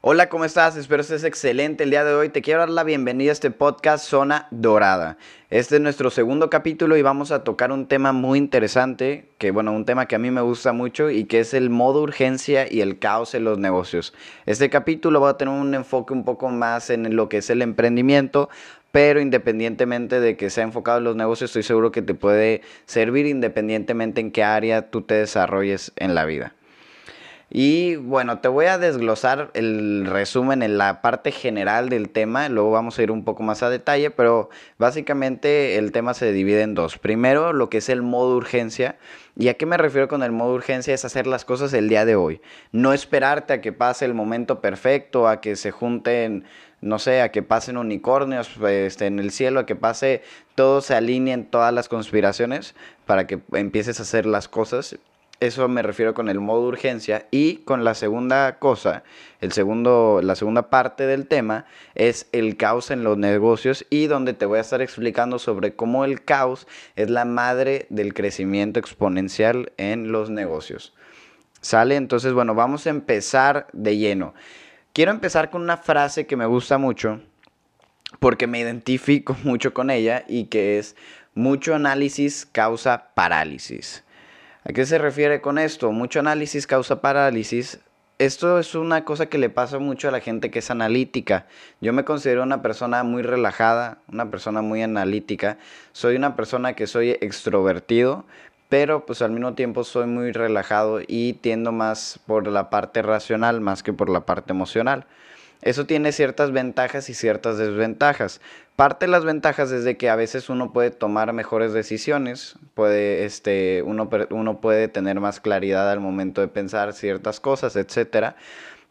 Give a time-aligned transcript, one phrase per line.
[0.00, 0.76] Hola, ¿cómo estás?
[0.76, 2.28] Espero estés excelente el día de hoy.
[2.28, 5.18] Te quiero dar la bienvenida a este podcast Zona Dorada.
[5.50, 9.72] Este es nuestro segundo capítulo y vamos a tocar un tema muy interesante, que bueno,
[9.72, 12.80] un tema que a mí me gusta mucho y que es el modo urgencia y
[12.80, 14.14] el caos en los negocios.
[14.46, 17.60] Este capítulo va a tener un enfoque un poco más en lo que es el
[17.60, 18.50] emprendimiento,
[18.92, 23.26] pero independientemente de que sea enfocado en los negocios, estoy seguro que te puede servir
[23.26, 26.54] independientemente en qué área tú te desarrolles en la vida.
[27.50, 32.72] Y bueno, te voy a desglosar el resumen en la parte general del tema, luego
[32.72, 36.74] vamos a ir un poco más a detalle, pero básicamente el tema se divide en
[36.74, 36.98] dos.
[36.98, 38.98] Primero, lo que es el modo urgencia.
[39.34, 40.92] ¿Y a qué me refiero con el modo urgencia?
[40.92, 42.42] Es hacer las cosas el día de hoy.
[42.72, 46.44] No esperarte a que pase el momento perfecto, a que se junten,
[46.82, 50.22] no sé, a que pasen unicornios este, en el cielo, a que pase,
[50.54, 52.74] todo se alineen todas las conspiraciones
[53.06, 54.98] para que empieces a hacer las cosas
[55.40, 57.26] eso me refiero con el modo urgencia.
[57.30, 59.04] Y con la segunda cosa,
[59.40, 64.34] el segundo, la segunda parte del tema es el caos en los negocios y donde
[64.34, 69.72] te voy a estar explicando sobre cómo el caos es la madre del crecimiento exponencial
[69.76, 70.94] en los negocios.
[71.60, 71.96] ¿Sale?
[71.96, 74.34] Entonces, bueno, vamos a empezar de lleno.
[74.92, 77.20] Quiero empezar con una frase que me gusta mucho
[78.18, 80.96] porque me identifico mucho con ella y que es
[81.34, 84.04] mucho análisis causa parálisis.
[84.68, 85.92] ¿A qué se refiere con esto?
[85.92, 87.80] Mucho análisis causa parálisis.
[88.18, 91.46] Esto es una cosa que le pasa mucho a la gente que es analítica.
[91.80, 95.56] Yo me considero una persona muy relajada, una persona muy analítica.
[95.92, 98.26] Soy una persona que soy extrovertido,
[98.68, 103.62] pero pues al mismo tiempo soy muy relajado y tiendo más por la parte racional
[103.62, 105.06] más que por la parte emocional.
[105.62, 108.40] Eso tiene ciertas ventajas y ciertas desventajas.
[108.76, 113.24] Parte de las ventajas es de que a veces uno puede tomar mejores decisiones, puede,
[113.24, 118.34] este, uno, uno puede tener más claridad al momento de pensar ciertas cosas, etc.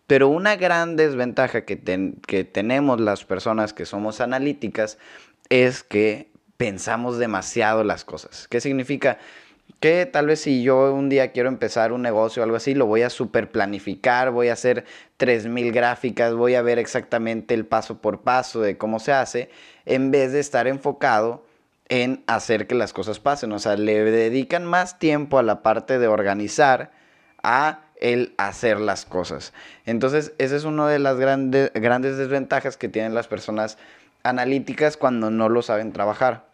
[0.08, 1.80] Pero una gran desventaja que,
[2.28, 4.98] que tenemos las personas que somos analíticas
[5.50, 8.48] es que pensamos demasiado las cosas.
[8.50, 9.20] ¿Qué significa?
[9.80, 12.86] Que tal vez si yo un día quiero empezar un negocio o algo así, lo
[12.88, 14.86] voy a super planificar, voy a hacer
[15.18, 19.50] 3000 gráficas, voy a ver exactamente el paso por paso de cómo se hace,
[19.86, 21.46] en vez de estar enfocado
[21.90, 23.52] en hacer que las cosas pasen.
[23.52, 26.92] O sea, le dedican más tiempo a la parte de organizar
[27.44, 29.54] a el hacer las cosas.
[29.86, 33.78] Entonces, esa es una de las grandes, grandes desventajas que tienen las personas
[34.24, 36.47] analíticas cuando no lo saben trabajar.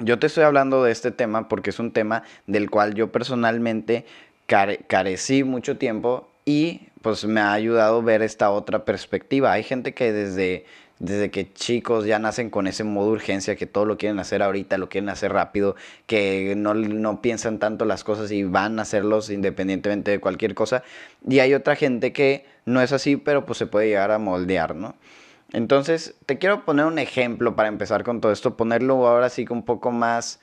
[0.00, 4.04] Yo te estoy hablando de este tema porque es un tema del cual yo personalmente
[4.46, 9.52] carecí mucho tiempo y pues me ha ayudado ver esta otra perspectiva.
[9.52, 10.66] Hay gente que desde,
[11.00, 14.78] desde que chicos ya nacen con ese modo urgencia, que todo lo quieren hacer ahorita,
[14.78, 15.74] lo quieren hacer rápido,
[16.06, 20.84] que no, no piensan tanto las cosas y van a hacerlos independientemente de cualquier cosa.
[21.28, 24.74] Y hay otra gente que no es así, pero pues se puede llegar a moldear,
[24.76, 24.94] ¿no?
[25.52, 29.64] Entonces, te quiero poner un ejemplo para empezar con todo esto, ponerlo ahora sí un
[29.64, 30.40] poco más,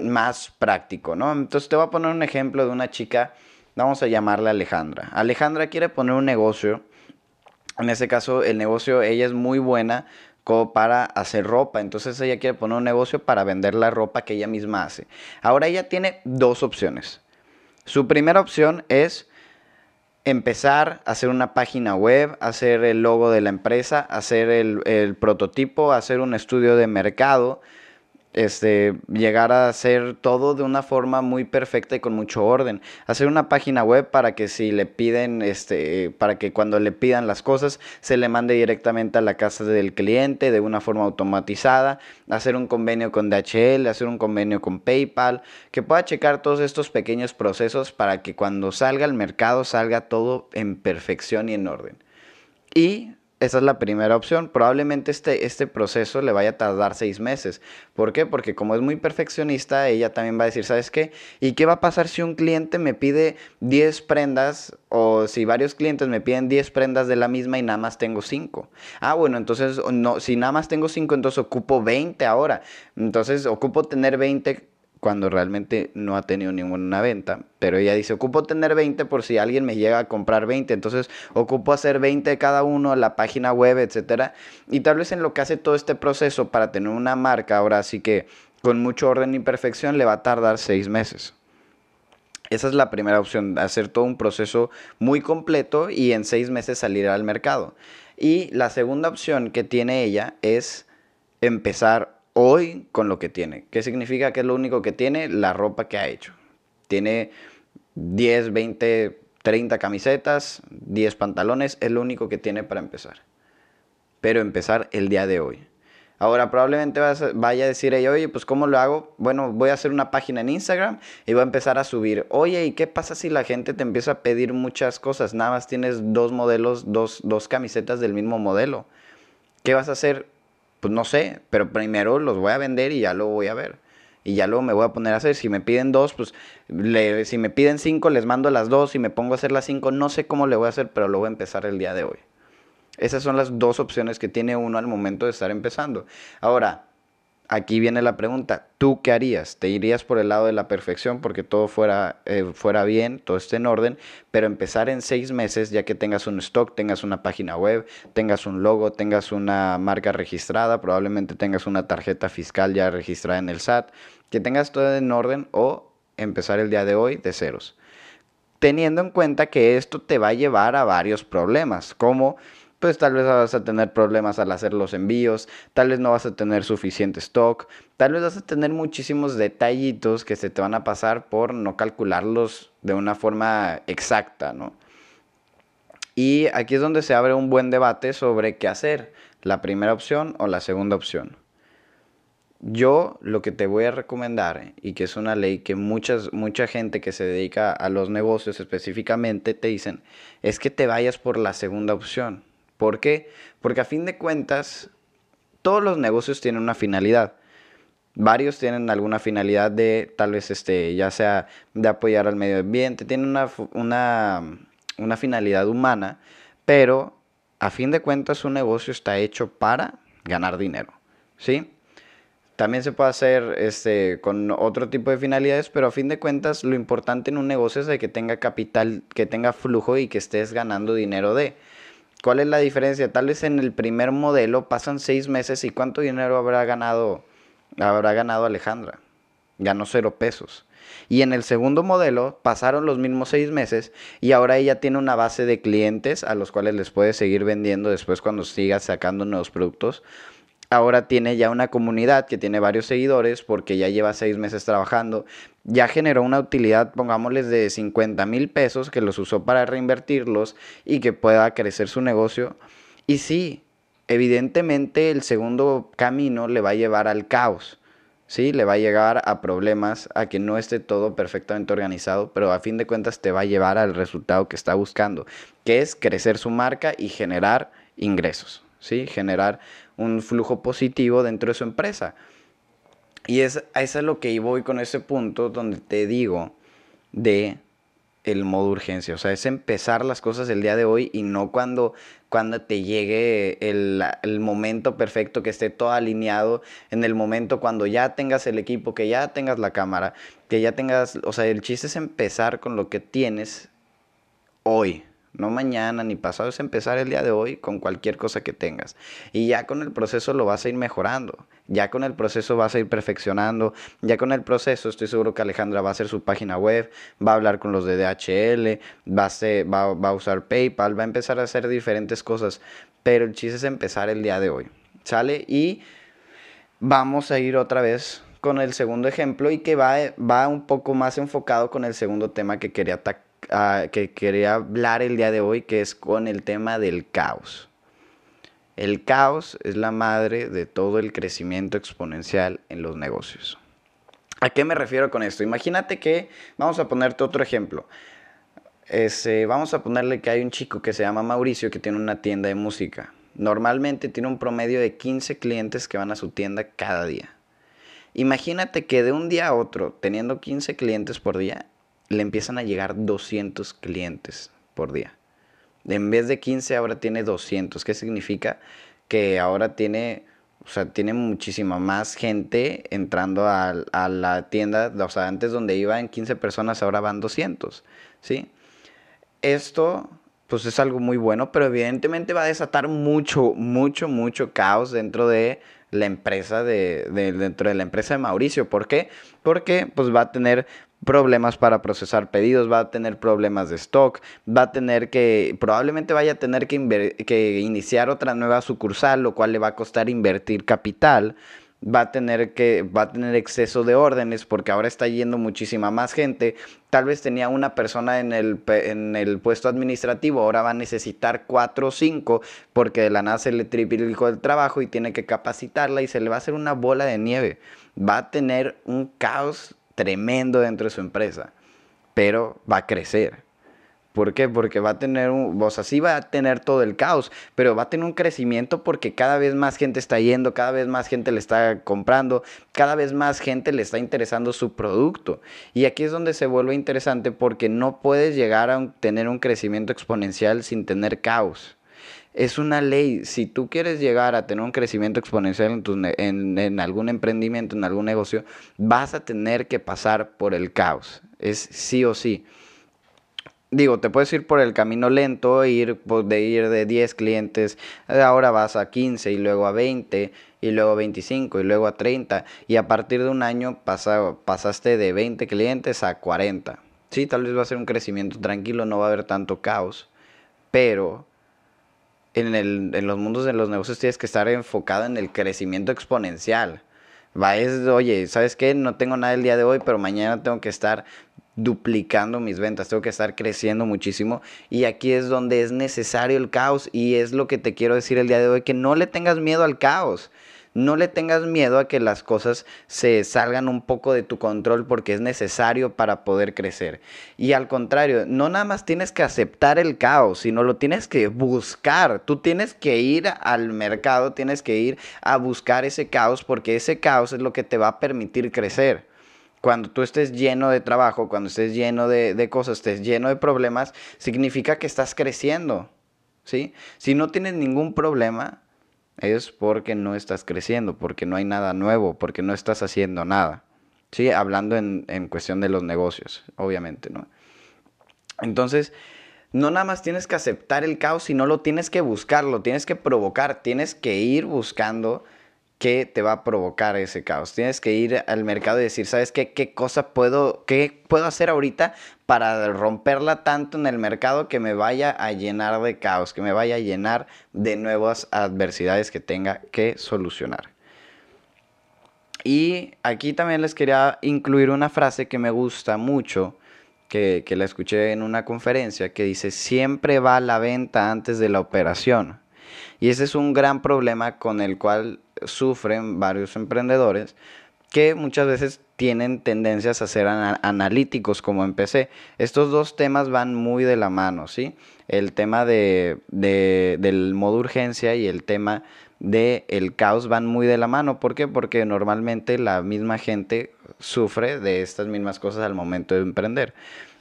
[0.00, 1.32] más práctico, ¿no?
[1.32, 3.34] Entonces, te voy a poner un ejemplo de una chica,
[3.76, 5.10] vamos a llamarla Alejandra.
[5.12, 6.82] Alejandra quiere poner un negocio,
[7.78, 10.06] en ese caso, el negocio, ella es muy buena
[10.44, 11.80] como para hacer ropa.
[11.80, 15.06] Entonces ella quiere poner un negocio para vender la ropa que ella misma hace.
[15.40, 17.20] Ahora ella tiene dos opciones.
[17.84, 19.28] Su primera opción es
[20.24, 25.16] empezar a hacer una página web, hacer el logo de la empresa, hacer el, el
[25.16, 27.60] prototipo, hacer un estudio de mercado,
[28.32, 32.80] este, llegar a hacer todo de una forma muy perfecta y con mucho orden.
[33.06, 37.26] Hacer una página web para que si le piden, este, para que cuando le pidan
[37.26, 41.98] las cosas se le mande directamente a la casa del cliente de una forma automatizada.
[42.30, 46.90] Hacer un convenio con DHL, hacer un convenio con PayPal, que pueda checar todos estos
[46.90, 51.96] pequeños procesos para que cuando salga al mercado salga todo en perfección y en orden.
[52.74, 54.48] Y esa es la primera opción.
[54.48, 57.60] Probablemente este, este proceso le vaya a tardar seis meses.
[57.92, 58.24] ¿Por qué?
[58.24, 61.10] Porque como es muy perfeccionista, ella también va a decir, ¿sabes qué?
[61.40, 65.74] ¿Y qué va a pasar si un cliente me pide 10 prendas o si varios
[65.74, 68.68] clientes me piden 10 prendas de la misma y nada más tengo 5?
[69.00, 72.62] Ah, bueno, entonces no, si nada más tengo 5, entonces ocupo 20 ahora.
[72.94, 74.71] Entonces ocupo tener 20
[75.02, 77.40] cuando realmente no ha tenido ninguna venta.
[77.58, 80.72] Pero ella dice, ocupo tener 20 por si alguien me llega a comprar 20.
[80.72, 84.30] Entonces ocupo hacer 20 cada uno, la página web, etc.
[84.70, 87.82] Y tal vez en lo que hace todo este proceso para tener una marca, ahora
[87.82, 88.28] sí que
[88.62, 91.34] con mucho orden y perfección, le va a tardar 6 meses.
[92.50, 94.70] Esa es la primera opción, hacer todo un proceso
[95.00, 97.74] muy completo y en 6 meses salir al mercado.
[98.16, 100.86] Y la segunda opción que tiene ella es
[101.40, 103.66] empezar hoy con lo que tiene.
[103.70, 105.28] ¿Qué significa que es lo único que tiene?
[105.28, 106.32] La ropa que ha hecho.
[106.88, 107.30] Tiene
[107.94, 113.22] 10, 20, 30 camisetas, 10 pantalones, es lo único que tiene para empezar.
[114.20, 115.66] Pero empezar el día de hoy.
[116.22, 117.00] Ahora probablemente
[117.34, 119.12] vaya a decir ella, oye, pues ¿cómo lo hago?
[119.18, 122.26] Bueno, voy a hacer una página en Instagram y voy a empezar a subir.
[122.28, 125.34] Oye, ¿y qué pasa si la gente te empieza a pedir muchas cosas?
[125.34, 128.86] Nada más tienes dos modelos, dos, dos camisetas del mismo modelo.
[129.64, 130.26] ¿Qué vas a hacer?
[130.82, 133.78] Pues no sé, pero primero los voy a vender y ya lo voy a ver.
[134.24, 135.36] Y ya luego me voy a poner a hacer.
[135.36, 136.34] Si me piden dos, pues
[137.24, 139.92] si me piden cinco, les mando las dos y me pongo a hacer las cinco.
[139.92, 142.02] No sé cómo le voy a hacer, pero lo voy a empezar el día de
[142.02, 142.18] hoy.
[142.98, 146.04] Esas son las dos opciones que tiene uno al momento de estar empezando.
[146.40, 146.86] Ahora,
[147.52, 149.58] aquí viene la pregunta, ¿tú qué harías?
[149.58, 153.36] ¿Te irías por el lado de la perfección porque todo fuera, eh, fuera bien, todo
[153.36, 153.98] esté en orden,
[154.30, 158.46] pero empezar en seis meses ya que tengas un stock, tengas una página web, tengas
[158.46, 163.60] un logo, tengas una marca registrada, probablemente tengas una tarjeta fiscal ya registrada en el
[163.60, 163.90] SAT,
[164.30, 167.76] que tengas todo en orden o empezar el día de hoy de ceros?
[168.60, 172.36] Teniendo en cuenta que esto te va a llevar a varios problemas, como
[172.82, 176.26] pues tal vez vas a tener problemas al hacer los envíos, tal vez no vas
[176.26, 180.74] a tener suficiente stock, tal vez vas a tener muchísimos detallitos que se te van
[180.74, 184.72] a pasar por no calcularlos de una forma exacta, ¿no?
[186.16, 189.12] Y aquí es donde se abre un buen debate sobre qué hacer,
[189.42, 191.36] la primera opción o la segunda opción.
[192.58, 196.66] Yo lo que te voy a recomendar, y que es una ley que muchas, mucha
[196.66, 200.02] gente que se dedica a los negocios específicamente te dicen,
[200.42, 202.42] es que te vayas por la segunda opción.
[202.82, 203.30] ¿Por qué?
[203.60, 204.90] Porque a fin de cuentas,
[205.62, 207.34] todos los negocios tienen una finalidad.
[208.16, 213.04] Varios tienen alguna finalidad de, tal vez, este, ya sea de apoyar al medio ambiente,
[213.04, 214.58] tienen una, una,
[214.98, 216.18] una finalidad humana,
[216.64, 217.16] pero
[217.60, 220.92] a fin de cuentas un negocio está hecho para ganar dinero,
[221.36, 221.70] ¿sí?
[222.56, 226.64] También se puede hacer este, con otro tipo de finalidades, pero a fin de cuentas
[226.64, 230.18] lo importante en un negocio es de que tenga capital, que tenga flujo y que
[230.18, 231.54] estés ganando dinero de.
[232.22, 233.10] ¿Cuál es la diferencia?
[233.10, 237.24] Tal vez en el primer modelo pasan seis meses y cuánto dinero habrá ganado,
[237.80, 239.00] habrá ganado Alejandra.
[239.58, 240.64] Ganó cero pesos.
[241.08, 245.16] Y en el segundo modelo pasaron los mismos seis meses y ahora ella tiene una
[245.16, 249.50] base de clientes a los cuales les puede seguir vendiendo después cuando siga sacando nuevos
[249.50, 250.04] productos
[250.72, 255.24] ahora tiene ya una comunidad que tiene varios seguidores porque ya lleva seis meses trabajando.
[255.64, 261.00] Ya generó una utilidad, pongámosles, de 50 mil pesos que los usó para reinvertirlos y
[261.00, 262.56] que pueda crecer su negocio.
[263.06, 263.62] Y sí,
[264.08, 267.78] evidentemente el segundo camino le va a llevar al caos.
[268.26, 272.50] Sí, le va a llegar a problemas, a que no esté todo perfectamente organizado, pero
[272.50, 275.26] a fin de cuentas te va a llevar al resultado que está buscando,
[275.64, 279.06] que es crecer su marca y generar ingresos, ¿sí?
[279.06, 279.60] Generar
[279.96, 282.14] un flujo positivo dentro de su empresa.
[283.26, 286.54] Y es, eso es lo que voy con ese punto donde te digo
[287.12, 287.58] de
[288.24, 289.14] el modo urgencia.
[289.14, 291.94] O sea, es empezar las cosas el día de hoy y no cuando,
[292.28, 297.86] cuando te llegue el, el, momento perfecto, que esté todo alineado, en el momento cuando
[297.86, 300.14] ya tengas el equipo, que ya tengas la cámara,
[300.48, 303.70] que ya tengas, o sea, el chiste es empezar con lo que tienes
[304.62, 308.52] hoy no mañana ni pasado, es empezar el día de hoy con cualquier cosa que
[308.52, 308.96] tengas.
[309.32, 312.74] Y ya con el proceso lo vas a ir mejorando, ya con el proceso vas
[312.74, 316.22] a ir perfeccionando, ya con el proceso estoy seguro que Alejandra va a hacer su
[316.22, 316.90] página web,
[317.26, 321.06] va a hablar con los de DHL, va a, va, a usar PayPal, va a
[321.06, 322.60] empezar a hacer diferentes cosas,
[323.02, 324.68] pero el chiste es empezar el día de hoy,
[325.04, 325.44] ¿sale?
[325.48, 325.82] Y
[326.78, 330.94] vamos a ir otra vez con el segundo ejemplo y que va, va un poco
[330.94, 333.31] más enfocado con el segundo tema que quería atacar
[333.90, 337.68] que quería hablar el día de hoy, que es con el tema del caos.
[338.76, 343.58] El caos es la madre de todo el crecimiento exponencial en los negocios.
[344.40, 345.42] ¿A qué me refiero con esto?
[345.42, 347.86] Imagínate que, vamos a ponerte otro ejemplo.
[349.46, 352.48] Vamos a ponerle que hay un chico que se llama Mauricio que tiene una tienda
[352.48, 353.12] de música.
[353.34, 357.34] Normalmente tiene un promedio de 15 clientes que van a su tienda cada día.
[358.14, 361.66] Imagínate que de un día a otro, teniendo 15 clientes por día,
[362.12, 365.14] le empiezan a llegar 200 clientes por día.
[365.86, 367.84] En vez de 15 ahora tiene 200.
[367.84, 368.60] ¿Qué significa?
[369.08, 370.24] Que ahora tiene,
[370.64, 373.74] o sea, tiene muchísima más gente entrando a,
[374.08, 374.92] la tienda.
[375.04, 377.84] O sea, antes donde iban 15 personas, ahora van 200.
[378.20, 378.50] ¿Sí?
[379.42, 380.08] Esto
[380.46, 385.26] pues es algo muy bueno, pero evidentemente va a desatar mucho, mucho, mucho caos dentro
[385.26, 388.68] de la empresa de, de, dentro de la empresa de Mauricio.
[388.68, 389.08] ¿Por qué?
[389.42, 390.66] Porque pues va a tener
[391.04, 396.14] problemas para procesar pedidos, va a tener problemas de stock, va a tener que, probablemente
[396.14, 400.64] vaya a tener que, iniciar otra nueva sucursal, lo cual le va a costar invertir
[400.64, 401.36] capital
[401.84, 405.90] va a tener que va a tener exceso de órdenes porque ahora está yendo muchísima
[405.90, 406.54] más gente.
[406.90, 411.44] Tal vez tenía una persona en el, en el puesto administrativo, ahora va a necesitar
[411.48, 412.40] cuatro o cinco
[412.72, 416.20] porque de la nada se le triplicó el trabajo y tiene que capacitarla y se
[416.20, 417.58] le va a hacer una bola de nieve.
[417.98, 421.52] Va a tener un caos tremendo dentro de su empresa,
[422.14, 423.44] pero va a crecer.
[424.12, 424.48] ¿Por qué?
[424.48, 427.84] Porque va a tener un, o sea, va a tener todo el caos, pero va
[427.84, 431.32] a tener un crecimiento porque cada vez más gente está yendo, cada vez más gente
[431.32, 435.40] le está comprando, cada vez más gente le está interesando su producto.
[435.72, 439.92] Y aquí es donde se vuelve interesante porque no puedes llegar a tener un crecimiento
[439.92, 441.78] exponencial sin tener caos.
[442.34, 443.24] Es una ley.
[443.24, 445.82] Si tú quieres llegar a tener un crecimiento exponencial
[446.16, 448.44] en, algún emprendimiento, en algún negocio,
[448.78, 451.22] vas a tener que pasar por el caos.
[451.38, 452.44] Es sí o sí
[453.72, 457.78] digo, te puedes ir por el camino lento, ir pues, de ir de 10 clientes,
[458.06, 461.96] ahora vas a 15 y luego a 20 y luego a 25 y luego a
[461.96, 466.78] 30 y a partir de un año pasa, pasaste de 20 clientes a 40.
[467.10, 470.08] Sí, tal vez va a ser un crecimiento tranquilo, no va a haber tanto caos,
[470.70, 471.26] pero
[472.34, 475.92] en, el, en los mundos de los negocios tienes que estar enfocado en el crecimiento
[475.92, 476.82] exponencial.
[477.40, 478.74] Va, es, oye, ¿sabes qué?
[478.74, 481.04] No tengo nada el día de hoy, pero mañana tengo que estar
[481.56, 486.48] duplicando mis ventas, tengo que estar creciendo muchísimo y aquí es donde es necesario el
[486.48, 489.06] caos y es lo que te quiero decir el día de hoy, que no le
[489.06, 490.30] tengas miedo al caos.
[490.74, 494.86] No le tengas miedo a que las cosas se salgan un poco de tu control
[494.86, 497.00] porque es necesario para poder crecer.
[497.36, 501.28] Y al contrario, no nada más tienes que aceptar el caos, sino lo tienes que
[501.28, 502.20] buscar.
[502.24, 507.00] Tú tienes que ir al mercado, tienes que ir a buscar ese caos porque ese
[507.00, 509.12] caos es lo que te va a permitir crecer
[509.62, 513.94] cuando tú estés lleno de trabajo, cuando estés lleno de, cosas, estés lleno de problemas,
[514.18, 515.88] significa que estás creciendo,
[516.44, 516.74] ¿sí?
[516.98, 518.60] Si no tienes ningún problema,
[519.18, 523.64] es porque no estás creciendo, porque no hay nada nuevo, porque no estás haciendo nada,
[524.10, 524.30] ¿sí?
[524.30, 527.26] Hablando en, en cuestión de los negocios, obviamente, ¿no?
[528.40, 528.92] Entonces,
[529.52, 532.86] no nada más tienes que aceptar el caos, sino lo tienes que buscar, lo tienes
[532.86, 535.24] que provocar, tienes que ir buscando
[535.82, 537.54] qué te va a provocar ese caos.
[537.54, 539.52] Tienes que ir al mercado y decir, ¿sabes qué?
[539.52, 544.74] ¿Qué cosa puedo, qué puedo hacer ahorita para romperla tanto en el mercado que me
[544.74, 549.62] vaya a llenar de caos, que me vaya a llenar de nuevas adversidades que tenga
[549.72, 550.70] que solucionar?
[552.44, 556.56] Y aquí también les quería incluir una frase que me gusta mucho,
[557.08, 561.48] que, que la escuché en una conferencia, que dice, siempre va la venta antes de
[561.48, 562.41] la operación.
[563.00, 567.34] Y ese es un gran problema con el cual sufren varios emprendedores
[567.92, 572.08] que muchas veces tienen tendencias a ser analíticos como empecé.
[572.38, 574.74] Estos dos temas van muy de la mano, ¿sí?
[575.08, 578.82] El tema de, del modo urgencia y el tema
[579.20, 581.20] del el caos van muy de la mano.
[581.20, 581.46] ¿Por qué?
[581.48, 586.72] Porque normalmente la misma gente sufre de estas mismas cosas al momento de emprender.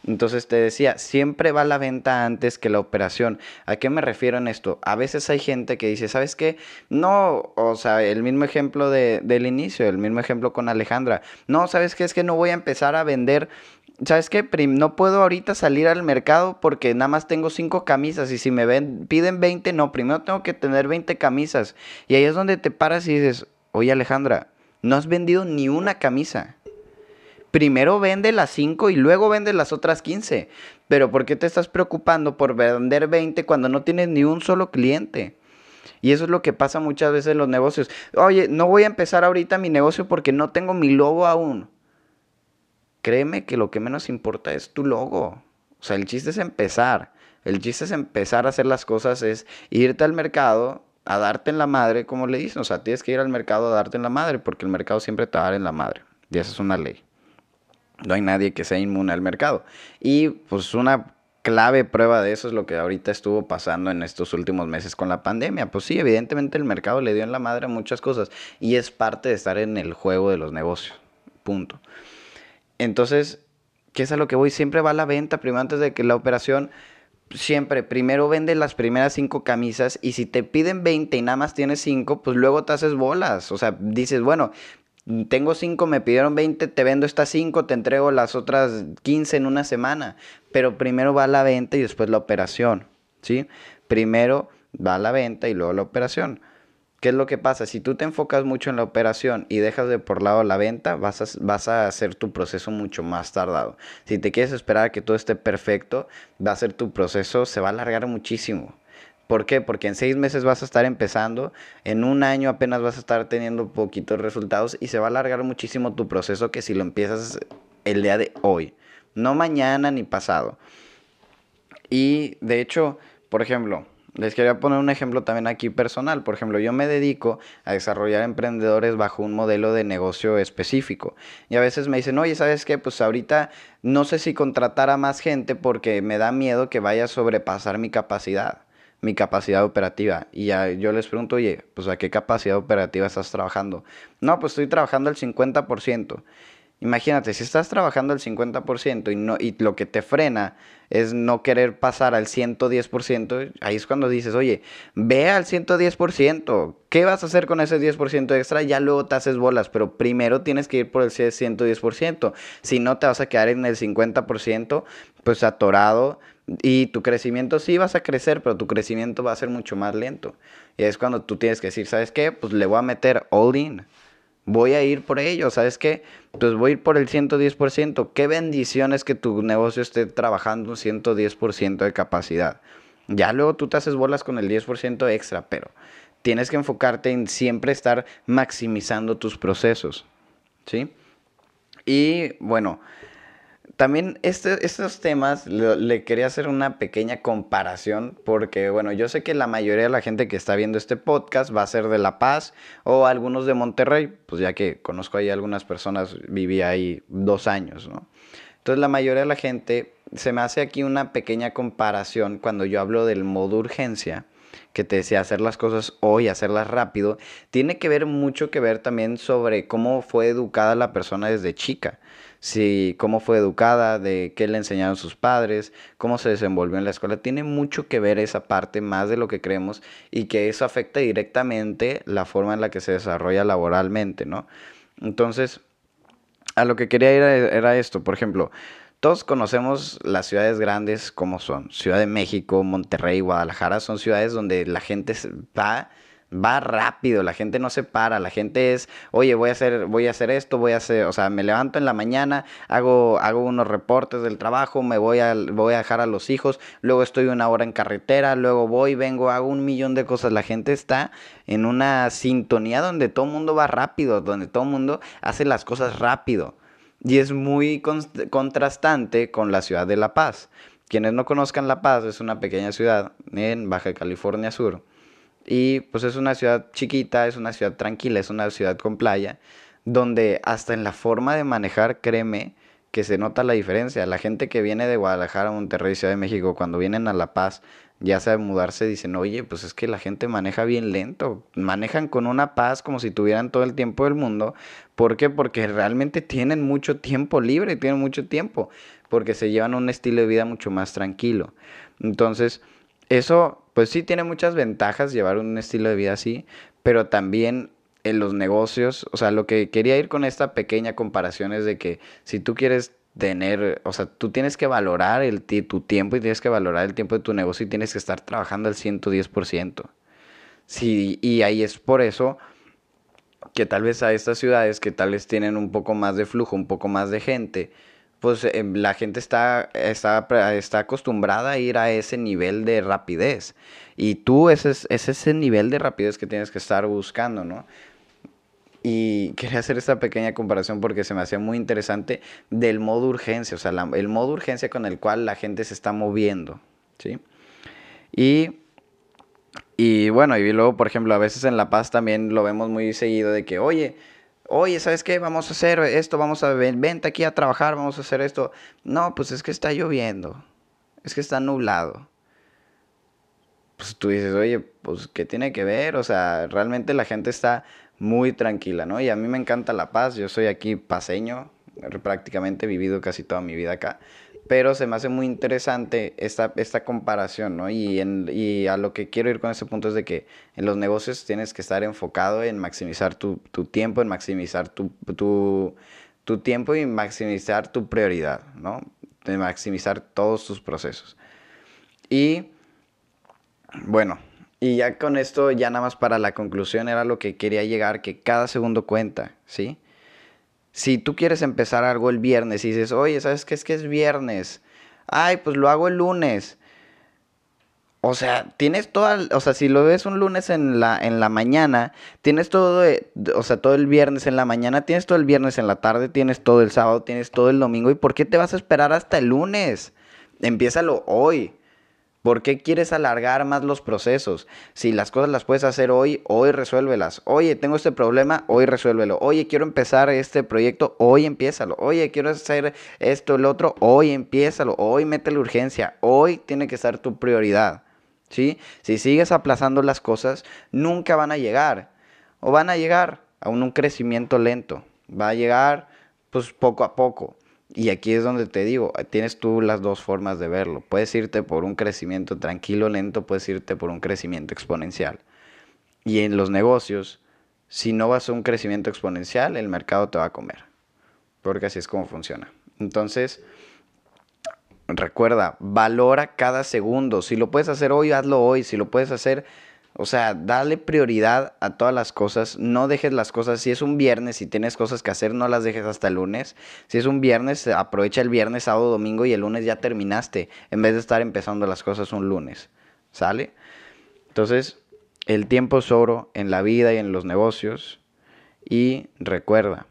[0.08, 3.40] Entonces te decía, siempre va la venta antes que la operación.
[3.66, 4.80] ¿A qué me refiero en esto?
[4.82, 6.58] A veces hay gente que dice, ¿sabes qué?
[6.90, 11.22] No, o sea, el mismo ejemplo de, del inicio, el mismo ejemplo con Alejandra.
[11.48, 12.04] No, ¿sabes qué?
[12.04, 13.50] Es que no voy a empezar a vender.
[14.04, 14.48] ¿Sabes qué?
[14.68, 18.66] No puedo ahorita salir al mercado porque nada más tengo cinco camisas y si me
[18.66, 21.76] ven, piden 20, no, primero tengo que tener 20 camisas.
[22.08, 24.48] Y ahí es donde te paras y dices, oye Alejandra,
[24.82, 26.56] no has vendido ni una camisa
[27.52, 30.50] primero vende las 5 y luego vende las otras 15.
[30.88, 34.72] Pero ¿por qué te estás preocupando por vender 20 cuando no tienes ni un solo
[34.72, 35.38] cliente?
[36.02, 37.90] Y eso es lo que pasa muchas veces en los negocios.
[38.16, 41.70] Oye, no voy a empezar ahorita mi negocio porque no tengo mi logo aún.
[43.02, 45.44] Créeme que lo que menos importa es tu logo.
[45.80, 47.14] O sea, el chiste es empezar.
[47.44, 51.58] El chiste es empezar a hacer las cosas, es irte al mercado, a darte en
[51.58, 52.62] la madre, como le dicen.
[52.62, 55.00] O sea, tienes que ir al mercado a darte en la madre, porque el mercado
[55.00, 56.02] siempre te va a dar en la madre.
[56.30, 57.04] Y esa es una ley.
[58.06, 59.64] No hay nadie que sea inmune al mercado.
[60.00, 64.34] Y pues una clave prueba de eso es lo que ahorita estuvo pasando en estos
[64.34, 65.72] últimos meses con la pandemia.
[65.72, 69.30] Pues sí, evidentemente el mercado le dio en la madre muchas cosas y es parte
[69.30, 71.00] de estar en el juego de los negocios.
[71.44, 71.80] Punto.
[72.78, 73.40] Entonces,
[73.94, 74.50] ¿qué es a lo que voy?
[74.50, 76.72] Siempre va a la venta primero antes de que la operación.
[77.34, 81.54] Siempre, primero vende las primeras cinco camisas y si te piden 20 y nada más
[81.54, 83.54] tienes cinco, pues luego te haces bolas.
[83.54, 84.52] O sea, dices, bueno,
[85.30, 89.46] tengo 5, me pidieron 20, te vendo estas 5, te entrego las otras 15 en
[89.46, 90.16] una semana.
[90.52, 92.88] Pero primero va la venta y después la operación,
[93.22, 93.48] ¿sí?
[93.88, 96.42] Primero va la venta y luego la operación.
[97.02, 97.66] ¿Qué es lo que pasa?
[97.66, 100.96] Si tú te enfocas mucho en la operación y dejas de por lado la venta,
[100.96, 103.76] vas a, vas a hacer tu proceso mucho más tardado.
[104.06, 106.08] Si te quieres esperar a que todo esté perfecto,
[106.46, 108.76] va a ser tu proceso, se va a alargar muchísimo.
[109.32, 109.62] ¿Por qué?
[109.62, 111.54] Porque en seis meses vas a estar empezando,
[111.86, 115.42] en un año apenas vas a estar teniendo poquitos resultados y se va a alargar
[115.44, 117.40] muchísimo tu proceso que si lo empiezas
[117.86, 118.74] el día de hoy,
[119.16, 120.58] no mañana ni pasado.
[121.90, 123.86] Y de hecho, por ejemplo,
[124.16, 126.24] les quería poner un ejemplo también aquí personal.
[126.24, 131.16] Por ejemplo, yo me dedico a desarrollar emprendedores bajo un modelo de negocio específico.
[131.48, 132.78] Y a veces me dicen, oye, ¿sabes qué?
[132.78, 133.50] Pues ahorita
[133.82, 137.78] no sé si contratar a más gente porque me da miedo que vaya a sobrepasar
[137.78, 138.64] mi capacidad
[139.02, 140.28] mi capacidad operativa.
[140.32, 143.84] Y ya yo les pregunto, oye, pues a qué capacidad operativa estás trabajando.
[144.20, 146.24] No, pues estoy trabajando el 50%.
[146.84, 150.56] Imagínate, si estás trabajando el 50% y, no, y lo que te frena
[150.90, 154.64] es no querer pasar al 110%, ahí es cuando dices, oye,
[154.96, 158.64] ve al 110%, ¿qué vas a hacer con ese 10% extra?
[158.64, 162.98] Ya luego te haces bolas, pero primero tienes que ir por el 110%, si no
[162.98, 164.84] te vas a quedar en el 50%,
[165.24, 169.50] pues atorado y tu crecimiento sí vas a crecer, pero tu crecimiento va a ser
[169.50, 170.36] mucho más lento.
[170.78, 172.32] Y es cuando tú tienes que decir, ¿sabes qué?
[172.32, 173.86] Pues le voy a meter all in.
[174.46, 176.04] Voy a ir por ello, ¿sabes qué?
[176.38, 178.10] Pues voy a ir por el 110%.
[178.14, 182.60] Qué bendiciones que tu negocio esté trabajando un 110% de capacidad.
[183.08, 185.70] Ya luego tú te haces bolas con el 10% extra, pero
[186.22, 190.06] tienes que enfocarte en siempre estar maximizando tus procesos.
[190.66, 190.92] ¿Sí?
[191.86, 192.80] Y bueno,
[193.82, 199.34] también este, estos temas le, quería hacer una pequeña comparación porque, bueno, yo sé que
[199.34, 202.20] la mayoría de la gente que está viendo este podcast va a ser de La
[202.20, 202.54] Paz
[202.84, 207.88] o algunos de Monterrey, pues ya que conozco ahí algunas personas, viví ahí dos años,
[207.88, 208.08] ¿no?
[208.58, 212.80] Entonces la mayoría de la gente, se me hace aquí una pequeña comparación cuando yo
[212.80, 214.26] hablo del modo urgencia
[214.74, 217.18] que te decía hacer las cosas hoy, hacerlas rápido,
[217.50, 222.00] tiene que ver mucho que ver también sobre cómo fue educada la persona desde chica
[222.42, 226.90] si cómo fue educada, de qué le enseñaron sus padres, cómo se desenvolvió en la
[226.90, 227.18] escuela.
[227.18, 231.00] Tiene mucho que ver esa parte más de lo que creemos y que eso afecta
[231.00, 234.48] directamente la forma en la que se desarrolla laboralmente, ¿no?
[235.00, 235.62] Entonces,
[236.56, 238.52] a lo que quería ir era esto, por ejemplo,
[239.00, 241.72] todos conocemos las ciudades grandes como son.
[241.72, 245.16] Ciudad de México, Monterrey, Guadalajara son ciudades donde la gente
[245.58, 245.92] va
[246.34, 250.08] va rápido, la gente no se para, la gente es, oye, voy a hacer, voy
[250.08, 253.44] a hacer esto, voy a hacer, o sea, me levanto en la mañana, hago, hago
[253.44, 257.26] unos reportes del trabajo, me voy a, voy a dejar a los hijos, luego estoy
[257.26, 260.32] una hora en carretera, luego voy, vengo, hago un millón de cosas.
[260.32, 261.12] La gente está
[261.48, 265.66] en una sintonía donde todo el mundo va rápido, donde todo el mundo hace las
[265.66, 266.56] cosas rápido.
[267.04, 267.82] Y es muy
[268.30, 270.50] contrastante con la ciudad de La Paz.
[270.88, 274.84] Quienes no conozcan La Paz, es una pequeña ciudad en Baja California Sur
[275.46, 279.40] y pues es una ciudad chiquita, es una ciudad tranquila, es una ciudad con playa,
[279.86, 282.56] donde hasta en la forma de manejar, créeme,
[282.92, 284.06] que se nota la diferencia.
[284.06, 287.62] La gente que viene de Guadalajara, Monterrey, Ciudad de México, cuando vienen a La Paz,
[288.02, 292.26] ya sabe mudarse, dicen, oye, pues es que la gente maneja bien lento, manejan con
[292.26, 294.56] una paz como si tuvieran todo el tiempo del mundo.
[294.96, 295.30] ¿Por qué?
[295.30, 298.70] Porque realmente tienen mucho tiempo libre, tienen mucho tiempo,
[299.08, 301.54] porque se llevan un estilo de vida mucho más tranquilo.
[302.00, 302.62] Entonces,
[303.12, 306.46] eso, pues sí tiene muchas ventajas llevar un estilo de vida así,
[306.82, 307.72] pero también
[308.06, 311.78] en los negocios, o sea, lo que quería ir con esta pequeña comparación es de
[311.78, 316.22] que si tú quieres tener, o sea, tú tienes que valorar el, tu tiempo y
[316.22, 319.84] tienes que valorar el tiempo de tu negocio y tienes que estar trabajando al 110%.
[320.66, 322.38] Sí, y ahí es por eso
[323.54, 326.56] que tal vez a estas ciudades que tal vez tienen un poco más de flujo,
[326.56, 327.72] un poco más de gente,
[328.22, 333.56] pues em, la gente está, está, está, acostumbrada a ir a ese nivel de rapidez.
[333.98, 337.66] Y tú ese es, ese nivel de rapidez que tienes que estar buscando, ¿no?
[338.84, 343.56] Y quería hacer esta pequeña comparación porque se me hacía muy interesante del modo urgencia,
[343.56, 346.60] o sea, el modo urgencia con el cual la gente se está moviendo,
[347.00, 347.18] ¿sí?
[348.16, 348.60] Y,
[349.78, 352.94] y bueno, y luego, por ejemplo, a veces en La Paz también lo vemos muy
[352.94, 353.96] seguido de que, oye,
[354.52, 355.18] oye, ¿sabes qué?
[355.18, 358.52] Vamos a hacer esto, vamos a vente aquí a trabajar, vamos a hacer esto.
[358.84, 360.44] No, pues es que está lloviendo,
[361.04, 362.10] es que está nublado.
[363.78, 365.96] Pues tú dices, oye, pues ¿qué tiene que ver?
[365.96, 367.64] O sea, realmente la gente está
[367.98, 369.00] muy tranquila, ¿no?
[369.00, 371.50] Y a mí me encanta la paz, yo soy aquí paseño,
[372.04, 374.00] prácticamente he vivido casi toda mi vida acá
[374.48, 377.70] pero se me hace muy interesante esta, esta comparación, ¿no?
[377.70, 380.26] Y, en, y a lo que quiero ir con este punto es de que
[380.56, 384.92] en los negocios tienes que estar enfocado en maximizar tu, tu tiempo, en maximizar tu,
[385.16, 385.76] tu,
[386.24, 388.82] tu, tiempo y maximizar tu prioridad, ¿no?
[389.26, 391.18] En maximizar todos tus procesos.
[392.10, 392.48] Y
[393.86, 394.20] bueno,
[394.60, 398.02] y ya con esto, ya nada más para la conclusión era lo que quería llegar,
[398.02, 399.78] que cada segundo cuenta, ¿sí?
[400.72, 403.88] Si tú quieres empezar algo el viernes y dices, oye, ¿sabes qué es que es
[403.88, 404.62] viernes?
[405.08, 406.58] Ay, pues lo hago el lunes.
[408.04, 411.30] O sea, tienes toda, o sea, si lo ves un lunes en la, en la
[411.30, 412.84] mañana, tienes todo,
[413.36, 416.10] o sea, todo el viernes en la mañana, tienes todo el viernes en la tarde,
[416.10, 417.92] tienes todo el sábado, tienes todo el domingo.
[417.92, 419.94] ¿Y por qué te vas a esperar hasta el lunes?
[420.42, 421.54] Empiézalo hoy.
[422.22, 424.48] ¿Por qué quieres alargar más los procesos?
[424.76, 427.24] Si las cosas las puedes hacer hoy, hoy resuélvelas.
[427.26, 429.18] Oye, tengo este problema, hoy resuélvelo.
[429.22, 431.76] Oye, quiero empezar este proyecto, hoy empiézalo.
[431.80, 434.76] Oye, quiero hacer esto, el otro, hoy empiézalo.
[434.78, 435.96] Hoy mete la urgencia.
[436.02, 437.84] Hoy tiene que ser tu prioridad.
[438.30, 438.60] ¿Sí?
[438.84, 441.90] Si sigues aplazando las cosas, nunca van a llegar.
[442.40, 444.84] O van a llegar a un crecimiento lento.
[445.10, 445.88] Va a llegar,
[446.30, 447.36] pues, poco a poco.
[447.74, 450.84] Y aquí es donde te digo, tienes tú las dos formas de verlo.
[450.88, 455.20] Puedes irte por un crecimiento tranquilo, lento, puedes irte por un crecimiento exponencial.
[456.04, 457.22] Y en los negocios,
[457.70, 460.66] si no vas a un crecimiento exponencial, el mercado te va a comer.
[461.42, 462.52] Porque así es como funciona.
[462.80, 463.42] Entonces,
[464.88, 467.22] recuerda, valora cada segundo.
[467.22, 468.64] Si lo puedes hacer hoy, hazlo hoy.
[468.64, 469.46] Si lo puedes hacer
[470.02, 472.58] o sea, dale prioridad a todas las cosas.
[472.58, 473.62] No dejes las cosas.
[473.62, 476.56] Si es un viernes y tienes cosas que hacer, no las dejes hasta el lunes.
[476.88, 480.50] Si es un viernes, aprovecha el viernes, sábado, domingo y el lunes ya terminaste.
[480.72, 482.72] En vez de estar empezando las cosas un lunes.
[483.12, 483.52] ¿Sale?
[484.30, 484.80] Entonces,
[485.28, 488.00] el tiempo es oro en la vida y en los negocios.
[488.68, 489.86] Y recuerda,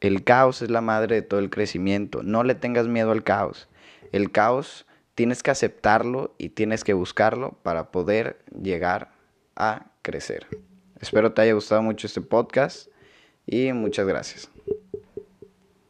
[0.00, 2.22] el caos es la madre de todo el crecimiento.
[2.22, 3.68] No le tengas miedo al caos.
[4.12, 9.13] El caos tienes que aceptarlo y tienes que buscarlo para poder llegar
[9.56, 10.46] a crecer.
[11.00, 12.88] Espero te haya gustado mucho este podcast
[13.46, 14.53] y muchas gracias.